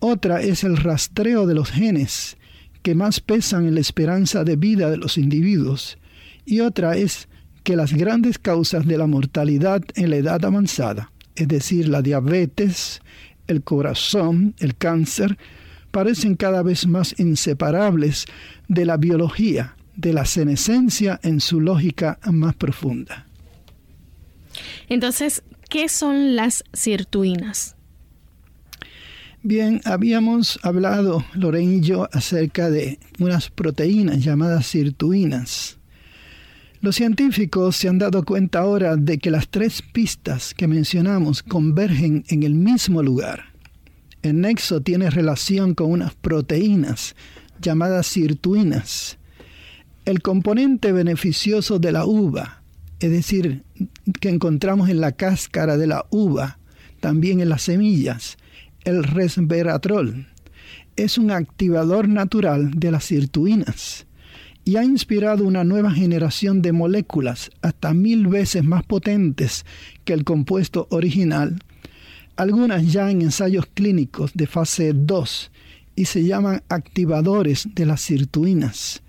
[0.00, 2.36] Otra es el rastreo de los genes
[2.82, 5.98] que más pesan en la esperanza de vida de los individuos.
[6.44, 7.28] Y otra es
[7.64, 13.00] que las grandes causas de la mortalidad en la edad avanzada, es decir, la diabetes,
[13.46, 15.36] el corazón, el cáncer,
[15.98, 18.26] parecen cada vez más inseparables
[18.68, 23.26] de la biología, de la senescencia en su lógica más profunda.
[24.88, 27.74] Entonces, ¿qué son las sirtuinas?
[29.42, 35.78] Bien, habíamos hablado, Lorena y yo, acerca de unas proteínas llamadas sirtuinas.
[36.80, 42.22] Los científicos se han dado cuenta ahora de que las tres pistas que mencionamos convergen
[42.28, 43.47] en el mismo lugar.
[44.22, 47.14] El nexo tiene relación con unas proteínas
[47.60, 49.18] llamadas sirtuinas.
[50.04, 52.62] El componente beneficioso de la uva,
[53.00, 53.62] es decir,
[54.20, 56.58] que encontramos en la cáscara de la uva,
[57.00, 58.38] también en las semillas,
[58.84, 60.26] el resveratrol,
[60.96, 64.06] es un activador natural de las sirtuinas
[64.64, 69.64] y ha inspirado una nueva generación de moléculas hasta mil veces más potentes
[70.04, 71.58] que el compuesto original,
[72.38, 75.50] algunas ya en ensayos clínicos de fase 2
[75.96, 79.02] y se llaman activadores de las sirtuinas.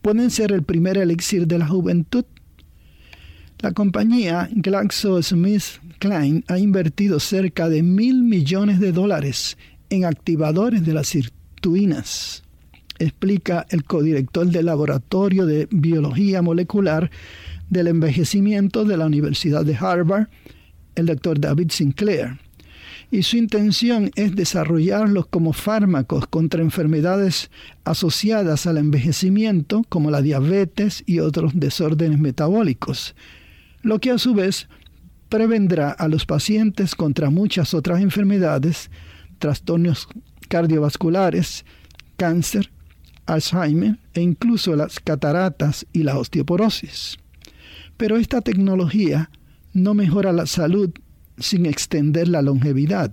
[0.00, 2.24] Pueden ser el primer elixir de la juventud.
[3.58, 9.58] La compañía GlaxoSmithKline ha invertido cerca de mil millones de dólares
[9.90, 11.42] en activadores de las sirtuinas
[12.98, 17.10] explica el codirector del Laboratorio de Biología Molecular
[17.70, 20.28] del Envejecimiento de la Universidad de Harvard,
[20.94, 22.38] el doctor David Sinclair.
[23.12, 27.50] Y su intención es desarrollarlos como fármacos contra enfermedades
[27.84, 33.14] asociadas al envejecimiento, como la diabetes y otros desórdenes metabólicos,
[33.82, 34.66] lo que a su vez
[35.28, 38.90] prevendrá a los pacientes contra muchas otras enfermedades,
[39.38, 40.08] trastornos
[40.48, 41.66] cardiovasculares,
[42.16, 42.70] cáncer,
[43.26, 47.18] Alzheimer e incluso las cataratas y la osteoporosis.
[47.98, 49.28] Pero esta tecnología
[49.74, 50.92] no mejora la salud
[51.42, 53.12] sin extender la longevidad,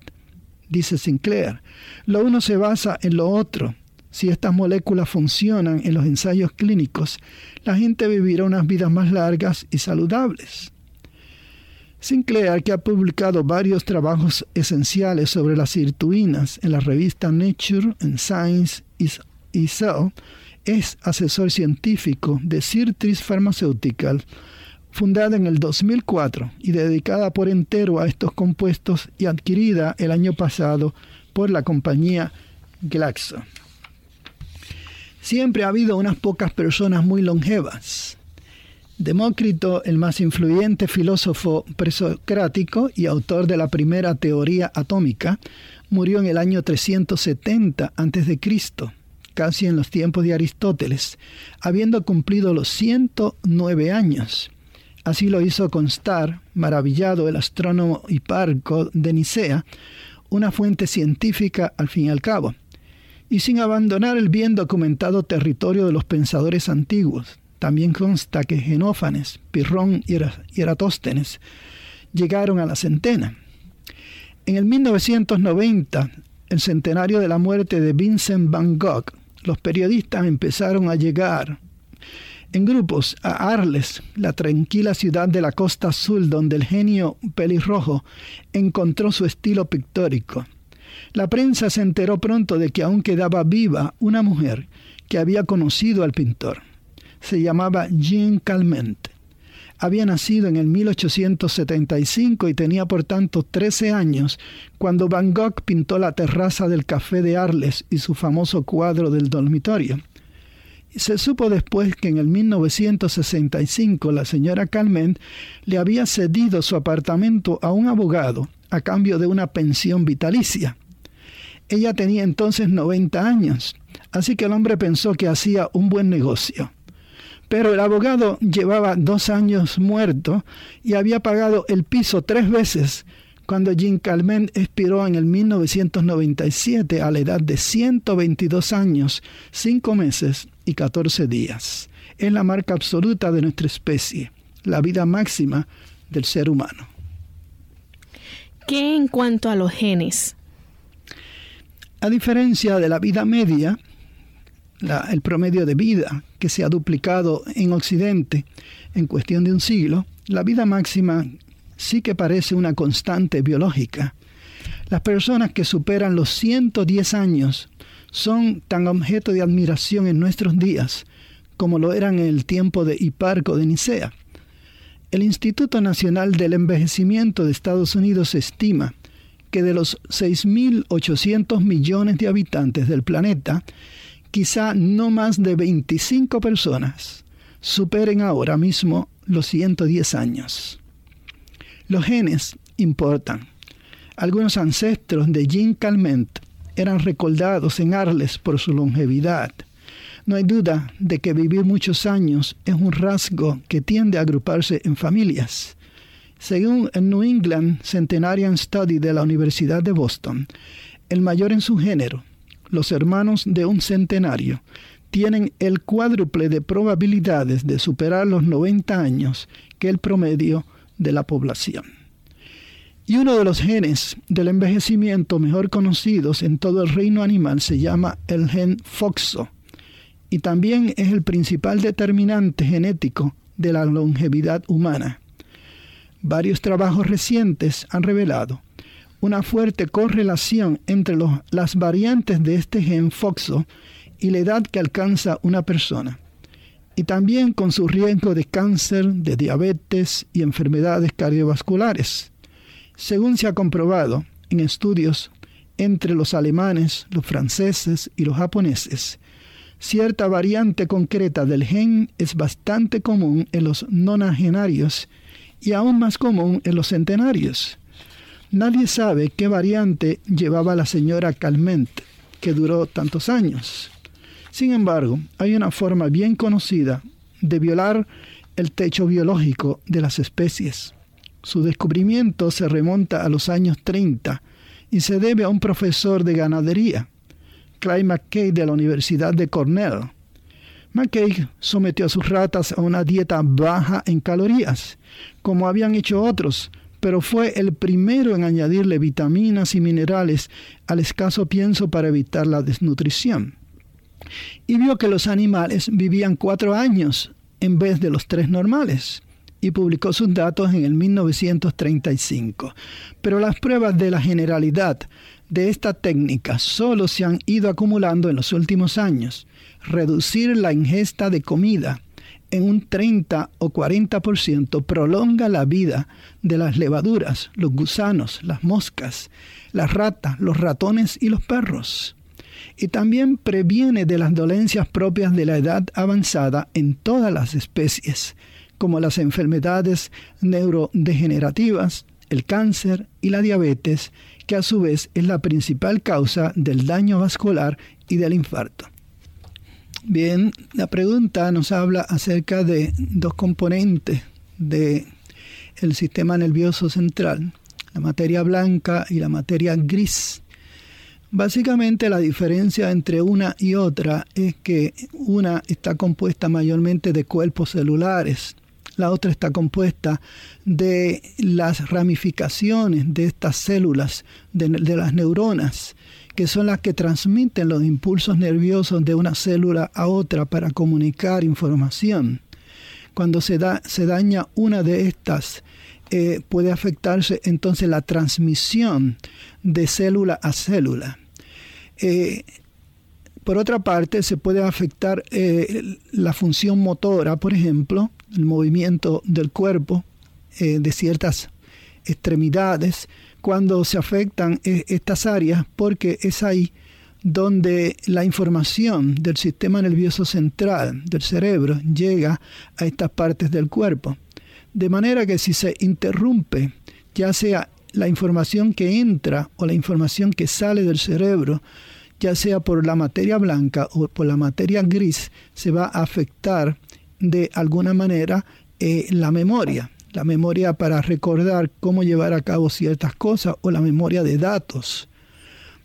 [0.69, 1.61] dice Sinclair.
[2.05, 3.75] Lo uno se basa en lo otro.
[4.11, 7.19] Si estas moléculas funcionan en los ensayos clínicos,
[7.63, 10.71] la gente vivirá unas vidas más largas y saludables.
[11.99, 18.17] Sinclair, que ha publicado varios trabajos esenciales sobre las sirtuinas en la revista Nature and
[18.17, 19.19] Science is
[19.51, 20.13] Isao
[20.65, 24.23] es asesor científico de Sirtris Pharmaceutical,
[24.91, 30.33] fundada en el 2004 y dedicada por entero a estos compuestos y adquirida el año
[30.33, 30.93] pasado
[31.33, 32.31] por la compañía
[32.81, 33.43] Glaxo.
[35.21, 38.17] Siempre ha habido unas pocas personas muy longevas.
[38.97, 45.39] Demócrito, el más influyente filósofo presocrático y autor de la primera teoría atómica,
[45.89, 48.39] murió en el año 370 a.C
[49.39, 51.17] casi en los tiempos de Aristóteles,
[51.61, 54.51] habiendo cumplido los 109 años.
[55.09, 59.65] Así lo hizo constar, maravillado el astrónomo Hiparco de Nicea,
[60.29, 62.53] una fuente científica al fin y al cabo,
[63.27, 67.39] y sin abandonar el bien documentado territorio de los pensadores antiguos.
[67.57, 71.41] También consta que Genófanes, Pirrón y Eratóstenes
[72.13, 73.35] llegaron a la centena.
[74.45, 76.11] En el 1990,
[76.49, 79.05] el centenario de la muerte de Vincent van Gogh,
[79.41, 81.57] los periodistas empezaron a llegar
[82.53, 88.03] en grupos a Arles, la tranquila ciudad de la costa azul donde el genio pelirrojo
[88.53, 90.45] encontró su estilo pictórico.
[91.13, 94.67] La prensa se enteró pronto de que aún quedaba viva una mujer
[95.07, 96.61] que había conocido al pintor.
[97.19, 99.09] Se llamaba Jean Calment
[99.79, 104.37] había nacido en el 1875 y tenía por tanto 13 años
[104.77, 109.29] cuando Van Gogh pintó la terraza del Café de Arles y su famoso cuadro del
[109.29, 109.99] dormitorio.
[110.95, 115.19] Se supo después que en el 1965 la señora Calment
[115.65, 120.77] le había cedido su apartamento a un abogado a cambio de una pensión vitalicia.
[121.69, 123.75] Ella tenía entonces 90 años,
[124.11, 126.71] así que el hombre pensó que hacía un buen negocio.
[127.47, 130.43] Pero el abogado llevaba dos años muerto
[130.83, 133.05] y había pagado el piso tres veces
[133.49, 140.47] cuando Jean Calment expiró en el 1997 a la edad de 122 años, 5 meses
[140.65, 141.89] y 14 días.
[142.19, 144.31] Es la marca absoluta de nuestra especie,
[144.65, 145.67] la vida máxima
[146.11, 146.87] del ser humano.
[148.67, 150.35] ¿Qué en cuanto a los genes?
[152.01, 153.79] A diferencia de la vida media,
[155.09, 158.45] el promedio de vida que se ha duplicado en Occidente
[158.93, 161.25] en cuestión de un siglo, la vida máxima
[161.79, 164.13] sí que parece una constante biológica.
[164.89, 167.69] Las personas que superan los 110 años
[168.11, 171.05] son tan objeto de admiración en nuestros días
[171.55, 174.13] como lo eran en el tiempo de Hiparco de Nicea.
[175.11, 178.93] El Instituto Nacional del Envejecimiento de Estados Unidos estima
[179.51, 183.63] que de los 6.800 millones de habitantes del planeta,
[184.31, 187.25] quizá no más de 25 personas
[187.61, 190.79] superen ahora mismo los 110 años.
[191.89, 193.47] Los genes importan.
[194.15, 196.29] Algunos ancestros de Jean Calment
[196.75, 199.51] eran recordados en Arles por su longevidad.
[200.27, 204.81] No hay duda de que vivir muchos años es un rasgo que tiende a agruparse
[204.83, 205.77] en familias.
[206.37, 210.45] Según el New England Centenarian Study de la Universidad de Boston,
[211.09, 212.23] el mayor en su género,
[212.69, 214.61] los hermanos de un centenario,
[215.09, 220.65] tienen el cuádruple de probabilidades de superar los 90 años que el promedio
[220.99, 221.85] de la población.
[223.07, 227.79] Y uno de los genes del envejecimiento mejor conocidos en todo el reino animal se
[227.79, 229.49] llama el gen FOXO,
[230.29, 235.19] y también es el principal determinante genético de la longevidad humana.
[236.21, 238.61] Varios trabajos recientes han revelado
[239.21, 241.17] una fuerte correlación entre
[241.51, 243.65] las variantes de este gen FOXO
[244.19, 246.19] y la edad que alcanza una persona,
[246.99, 252.33] y también con su riesgo de cáncer, de diabetes y enfermedades cardiovasculares.
[252.97, 255.31] Según se ha comprobado en estudios
[255.77, 259.17] entre los alemanes, los franceses y los japoneses,
[259.79, 265.07] cierta variante concreta del gen es bastante común en los nonagenarios
[265.61, 267.77] y aún más común en los centenarios.
[268.51, 271.89] Nadie sabe qué variante llevaba la señora Calment,
[272.41, 273.89] que duró tantos años.
[274.51, 277.03] Sin embargo, hay una forma bien conocida
[277.41, 278.07] de violar
[278.55, 280.93] el techo biológico de las especies.
[281.43, 284.41] Su descubrimiento se remonta a los años 30
[284.91, 287.07] y se debe a un profesor de ganadería,
[287.79, 290.11] Clay McKay de la Universidad de Cornell.
[290.91, 294.97] McKay sometió a sus ratas a una dieta baja en calorías,
[295.41, 300.49] como habían hecho otros, pero fue el primero en añadirle vitaminas y minerales
[300.87, 303.58] al escaso pienso para evitar la desnutrición.
[304.67, 309.21] Y vio que los animales vivían cuatro años en vez de los tres normales
[309.61, 312.73] y publicó sus datos en el 1935.
[313.21, 314.99] Pero las pruebas de la generalidad
[315.49, 319.47] de esta técnica solo se han ido acumulando en los últimos años.
[319.83, 322.01] Reducir la ingesta de comida
[322.51, 326.07] en un 30 o 40% prolonga la vida
[326.41, 329.29] de las levaduras, los gusanos, las moscas,
[329.71, 332.15] las ratas, los ratones y los perros.
[332.81, 338.37] Y también previene de las dolencias propias de la edad avanzada en todas las especies,
[338.77, 344.13] como las enfermedades neurodegenerativas, el cáncer y la diabetes,
[344.47, 347.77] que a su vez es la principal causa del daño vascular
[348.07, 348.85] y del infarto.
[350.05, 354.21] Bien, la pregunta nos habla acerca de dos componentes
[354.57, 355.05] del
[355.81, 357.51] el sistema nervioso central,
[357.93, 360.43] la materia blanca y la materia gris.
[361.31, 367.69] Básicamente la diferencia entre una y otra es que una está compuesta mayormente de cuerpos
[367.69, 368.55] celulares,
[368.95, 370.19] la otra está compuesta
[370.65, 375.95] de las ramificaciones de estas células, de, las neuronas,
[376.35, 381.43] que son las que transmiten los impulsos nerviosos de una célula a otra para comunicar
[381.43, 382.41] información.
[383.13, 385.63] Cuando se, da, se daña una de estas,
[386.09, 389.17] eh, puede afectarse entonces la transmisión
[389.61, 391.18] de célula a célula.
[392.01, 392.43] Eh,
[393.43, 399.51] por otra parte, se puede afectar eh, la función motora, por ejemplo, el movimiento del
[399.51, 400.03] cuerpo
[400.59, 401.49] eh, de ciertas
[402.05, 403.07] extremidades,
[403.41, 406.73] cuando se afectan estas áreas, porque es ahí
[407.23, 412.39] donde la información del sistema nervioso central del cerebro llega
[412.77, 414.17] a estas partes del cuerpo.
[414.73, 416.73] De manera que si se interrumpe,
[417.15, 421.61] ya sea la información que entra o la información que sale del cerebro,
[422.19, 426.77] ya sea por la materia blanca o por la materia gris, se va a afectar
[427.19, 428.45] de alguna manera
[428.79, 433.81] eh, la memoria, la memoria para recordar cómo llevar a cabo ciertas cosas o la
[433.81, 435.09] memoria de datos.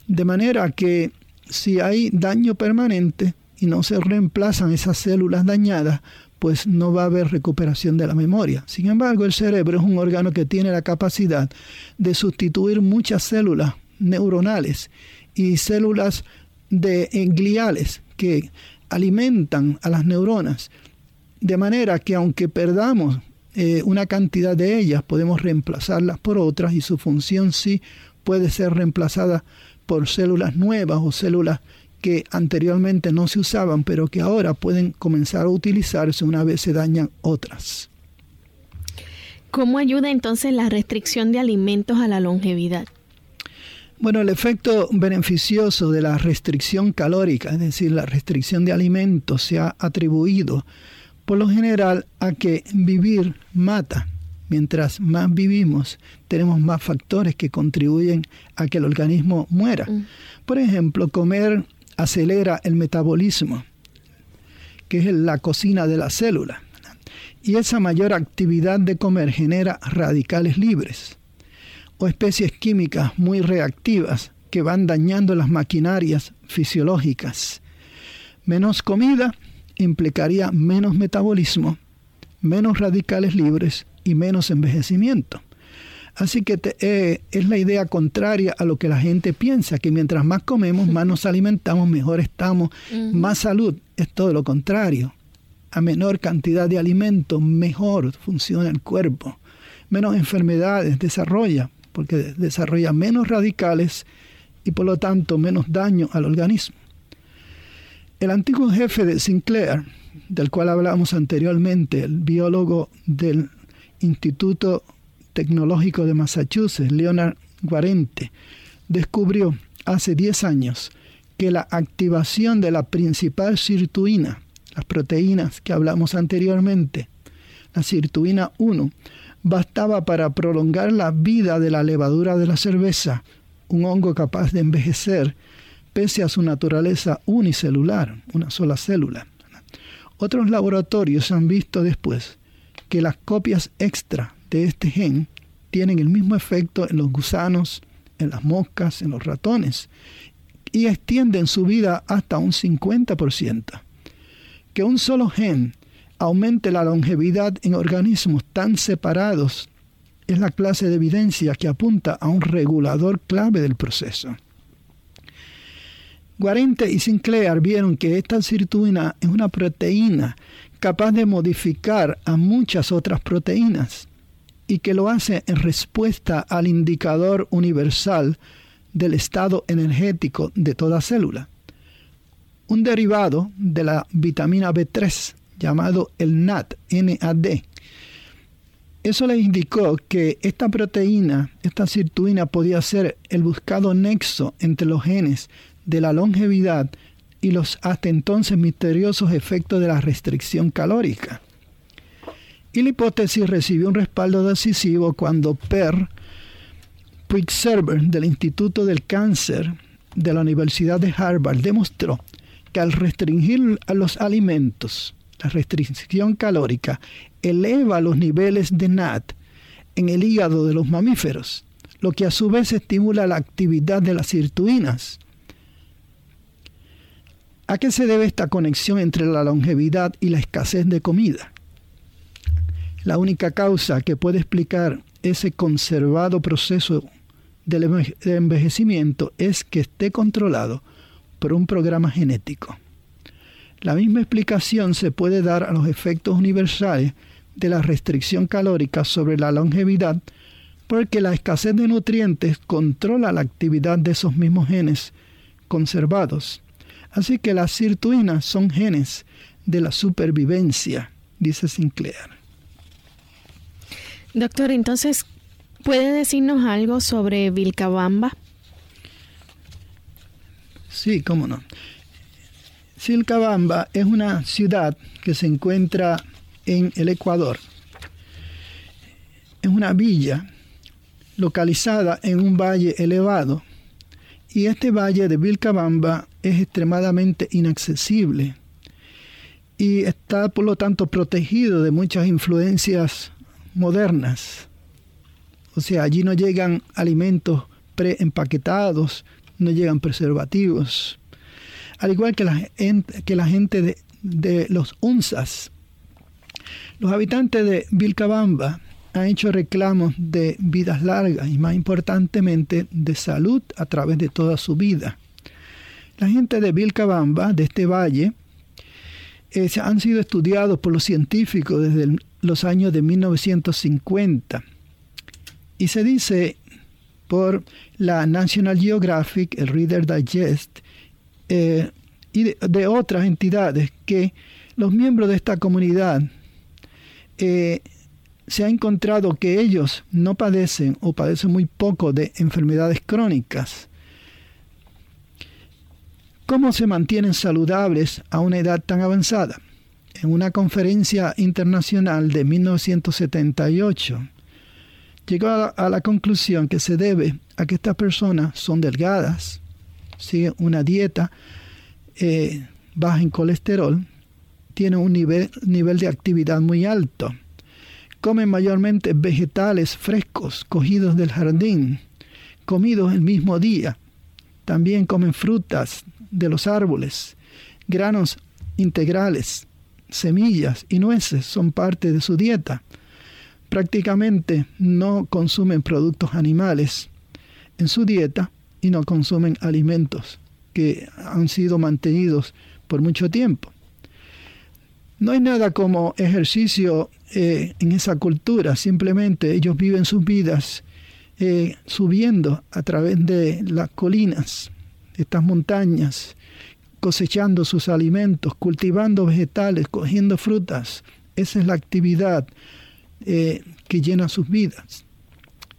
[0.07, 1.13] De manera que
[1.49, 6.01] si hay daño permanente y no se reemplazan esas células dañadas,
[6.45, 8.65] pues no va a haber recuperación de la memoria.
[8.67, 11.49] Sin embargo, el cerebro es un órgano que tiene la capacidad
[11.97, 14.91] de sustituir muchas células neuronales
[15.35, 16.23] y células
[16.69, 18.51] de gliales que
[18.91, 20.71] alimentan a las neuronas.
[21.41, 23.21] De manera que aunque perdamos
[23.55, 27.81] eh, una cantidad de ellas, podemos reemplazarlas por otras y su función sí
[28.23, 29.45] puede ser reemplazada
[29.87, 31.61] por células nuevas o células
[32.05, 36.75] que anteriormente no se usaban, pero que ahora pueden comenzar a utilizarse una vez se
[36.75, 37.89] dañan otras.
[39.51, 42.85] ¿Cómo ayuda entonces la restricción de alimentos a la longevidad?
[43.99, 49.59] Bueno, el efecto beneficioso de la restricción calórica, es decir, la restricción de alimentos, se
[49.59, 50.67] ha atribuido
[51.25, 54.09] por lo general a que vivir mata,
[54.51, 55.99] mientras más vivimos,
[56.29, 58.27] tenemos más factores que contribuyen
[58.57, 59.87] a que el organismo muera.
[59.87, 60.05] Mm.
[60.45, 61.65] Por ejemplo, comer
[61.97, 63.65] acelera el metabolismo,
[64.89, 66.63] que es la cocina de la célula.
[67.43, 71.19] Y esa mayor actividad de comer genera radicales libres
[71.99, 77.61] o especies químicas muy reactivas que van dañando las maquinarias fisiológicas.
[78.45, 79.35] Menos comida
[79.77, 81.79] implicaría menos metabolismo,
[82.41, 85.43] menos radicales libres y menos envejecimiento.
[86.17, 90.25] Así que eh, es la idea contraria a lo que la gente piensa, que mientras
[90.25, 92.71] más comemos, más nos alimentamos, mejor estamos,
[93.13, 93.75] más salud.
[93.97, 95.13] Es todo lo contrario.
[95.73, 99.39] A menor cantidad de alimento, mejor funciona el cuerpo.
[99.91, 104.07] Menos enfermedades desarrolla, porque desarrolla menos radicales
[104.63, 106.77] y por lo tanto menos daño al organismo.
[108.21, 109.83] El antiguo jefe de Sinclair,
[110.29, 113.51] del cual hablamos anteriormente, el biólogo del
[113.99, 114.85] Instituto
[115.35, 118.33] Tecnológico de Massachusetts, Leonard Guarente,
[118.89, 119.55] descubrió
[119.85, 120.91] hace 10 años
[121.37, 124.41] que la activación de la principal sirtuina,
[124.75, 127.09] las proteínas que hablamos anteriormente,
[127.75, 128.91] la sirtuina 1,
[129.43, 133.25] bastaba para prolongar la vida de la levadura de la cerveza,
[133.69, 135.35] un hongo capaz de envejecer
[135.93, 139.27] pese a su naturaleza unicelular, una sola célula.
[140.17, 142.39] Otros laboratorios han visto después
[142.89, 145.27] que las copias extra de este gen
[145.71, 147.83] tienen el mismo efecto en los gusanos,
[148.19, 149.89] en las moscas, en los ratones,
[150.71, 153.83] y extienden su vida hasta un 50%.
[154.73, 155.75] Que un solo gen
[156.19, 159.69] aumente la longevidad en organismos tan separados
[160.29, 164.37] es la clase de evidencia que apunta a un regulador clave del proceso.
[166.39, 170.37] Guarente y Sinclair vieron que esta sirtuina es una proteína
[170.79, 174.07] capaz de modificar a muchas otras proteínas
[174.67, 178.39] y que lo hace en respuesta al indicador universal
[178.93, 181.49] del estado energético de toda célula.
[182.67, 187.63] Un derivado de la vitamina B3 llamado el NAD, NAD.
[189.03, 195.03] Eso le indicó que esta proteína, esta sirtuina, podía ser el buscado nexo entre los
[195.03, 195.51] genes
[195.85, 196.91] de la longevidad
[197.43, 201.43] y los hasta entonces misteriosos efectos de la restricción calórica.
[202.75, 206.09] Y la hipótesis recibió un respaldo decisivo cuando Per
[207.29, 209.73] Puigserver del Instituto del Cáncer
[210.17, 212.19] de la Universidad de Harvard demostró
[212.73, 217.01] que al restringir a los alimentos, la restricción calórica
[217.43, 219.33] eleva los niveles de NAT
[219.95, 221.65] en el hígado de los mamíferos,
[222.01, 225.21] lo que a su vez estimula la actividad de las sirtuinas,
[227.67, 231.54] ¿A qué se debe esta conexión entre la longevidad y la escasez de comida?
[233.05, 237.05] La única causa que puede explicar ese conservado proceso
[237.67, 240.83] de envejecimiento es que esté controlado
[241.39, 242.77] por un programa genético.
[243.81, 247.13] La misma explicación se puede dar a los efectos universales
[247.55, 250.21] de la restricción calórica sobre la longevidad
[250.87, 255.13] porque la escasez de nutrientes controla la actividad de esos mismos genes
[255.69, 256.63] conservados
[257.15, 259.25] Así que las sirtuinas son genes
[259.67, 262.44] de la supervivencia, dice Sinclair.
[264.35, 265.27] Doctor, entonces,
[265.85, 268.37] ¿puede decirnos algo sobre Vilcabamba?
[270.89, 271.63] Sí, cómo no.
[273.07, 276.17] Vilcabamba es una ciudad que se encuentra
[276.67, 277.61] en el Ecuador.
[279.63, 280.51] Es una villa
[281.37, 283.63] localizada en un valle elevado
[284.49, 288.57] y este valle de Vilcabamba es extremadamente inaccesible
[289.79, 293.33] y está por lo tanto protegido de muchas influencias
[293.75, 294.69] modernas.
[295.77, 297.65] O sea, allí no llegan alimentos
[297.95, 299.25] preempaquetados,
[299.59, 301.19] no llegan preservativos.
[301.99, 305.71] Al igual que la, gente de, de los UNSAS.
[306.99, 308.81] Los habitantes de Vilcabamba
[309.15, 314.57] ha hecho reclamos de vidas largas y más importantemente de salud a través de toda
[314.57, 315.19] su vida.
[316.19, 318.33] La gente de Vilcabamba, de este valle,
[319.83, 324.65] han sido estudiados por los científicos desde los años de 1950
[325.79, 326.57] y se dice
[327.29, 327.65] por
[327.97, 330.81] la National Geographic, el Reader Digest
[331.49, 331.91] eh,
[332.33, 334.35] y de, otras entidades que
[334.77, 336.23] los miembros de esta comunidad
[337.39, 337.81] eh,
[338.47, 343.89] se ha encontrado que ellos no padecen o padecen muy poco de enfermedades crónicas.
[346.47, 349.63] ¿Cómo se mantienen saludables a una edad tan avanzada?
[350.23, 354.29] En una conferencia internacional de 1978,
[355.27, 359.63] llegó a la, conclusión que se debe a que estas personas son delgadas,
[360.19, 361.31] siguen una dieta
[362.17, 364.07] eh, baja en colesterol,
[364.75, 367.35] tienen un nivel, nivel de actividad muy alto,
[368.21, 372.01] comen mayormente vegetales frescos cogidos del jardín,
[372.67, 373.97] comidos el mismo día,
[374.67, 376.05] también comen frutas
[376.35, 377.37] de los árboles,
[377.87, 378.39] granos
[378.77, 379.67] integrales,
[380.09, 382.83] semillas y nueces son parte de su dieta.
[383.69, 387.09] Prácticamente no consumen productos animales
[387.79, 390.39] en su dieta y no consumen alimentos
[390.73, 392.55] que han sido mantenidos
[392.87, 393.73] por mucho tiempo.
[395.19, 400.85] No hay nada como ejercicio eh, en esa cultura, simplemente ellos viven sus vidas
[401.39, 404.71] eh, subiendo a través de las colinas,
[405.17, 406.37] estas montañas,
[407.01, 411.05] cosechando sus alimentos, cultivando vegetales, cogiendo frutas.
[411.37, 412.47] Esa es la actividad
[413.25, 415.05] eh, que llena sus vidas.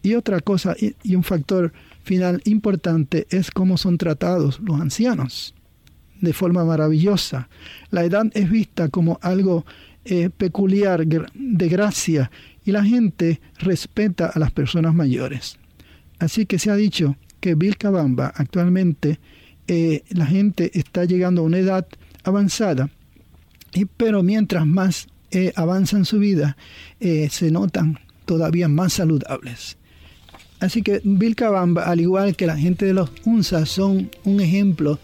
[0.03, 1.73] Y otra cosa, y un factor
[2.03, 5.55] final importante, es cómo son tratados los ancianos
[6.21, 7.49] de forma maravillosa.
[7.91, 9.65] La edad es vista como algo
[10.05, 12.31] eh, peculiar, de gracia,
[12.63, 15.57] y la gente respeta a las personas mayores.
[16.19, 17.15] Así que se ha dicho
[17.45, 19.19] que Vilcabamba actualmente
[19.67, 21.85] eh, la gente está llegando a una edad
[22.23, 22.89] avanzada,
[23.71, 26.57] y, pero mientras más eh, avanza en su vida,
[26.99, 29.77] eh, se notan todavía más saludables.
[30.59, 34.97] Así que Vilcabamba, al igual que la gente de los UNSA, son un ejemplo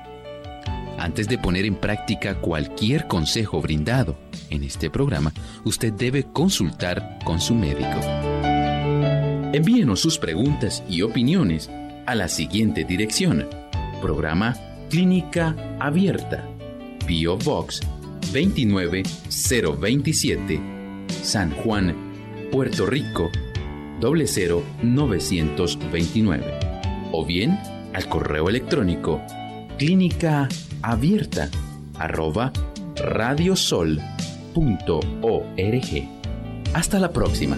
[0.98, 4.18] Antes de poner en práctica cualquier consejo brindado
[4.50, 5.34] en este programa,
[5.66, 8.00] usted debe consultar con su médico.
[9.52, 11.70] Envíenos sus preguntas y opiniones
[12.06, 13.50] a la siguiente dirección.
[14.02, 14.56] Programa
[14.90, 16.48] Clínica Abierta.
[17.06, 17.82] Bio Box
[18.32, 20.62] 29027.
[21.22, 21.94] San Juan,
[22.52, 23.30] Puerto Rico
[24.04, 26.60] 00929
[27.12, 27.60] o bien
[27.93, 29.22] al correo electrónico
[29.78, 30.49] clínica
[30.82, 31.49] abierta
[31.97, 32.51] arroba
[32.95, 33.99] radiosol.org.
[36.74, 37.58] Hasta la próxima.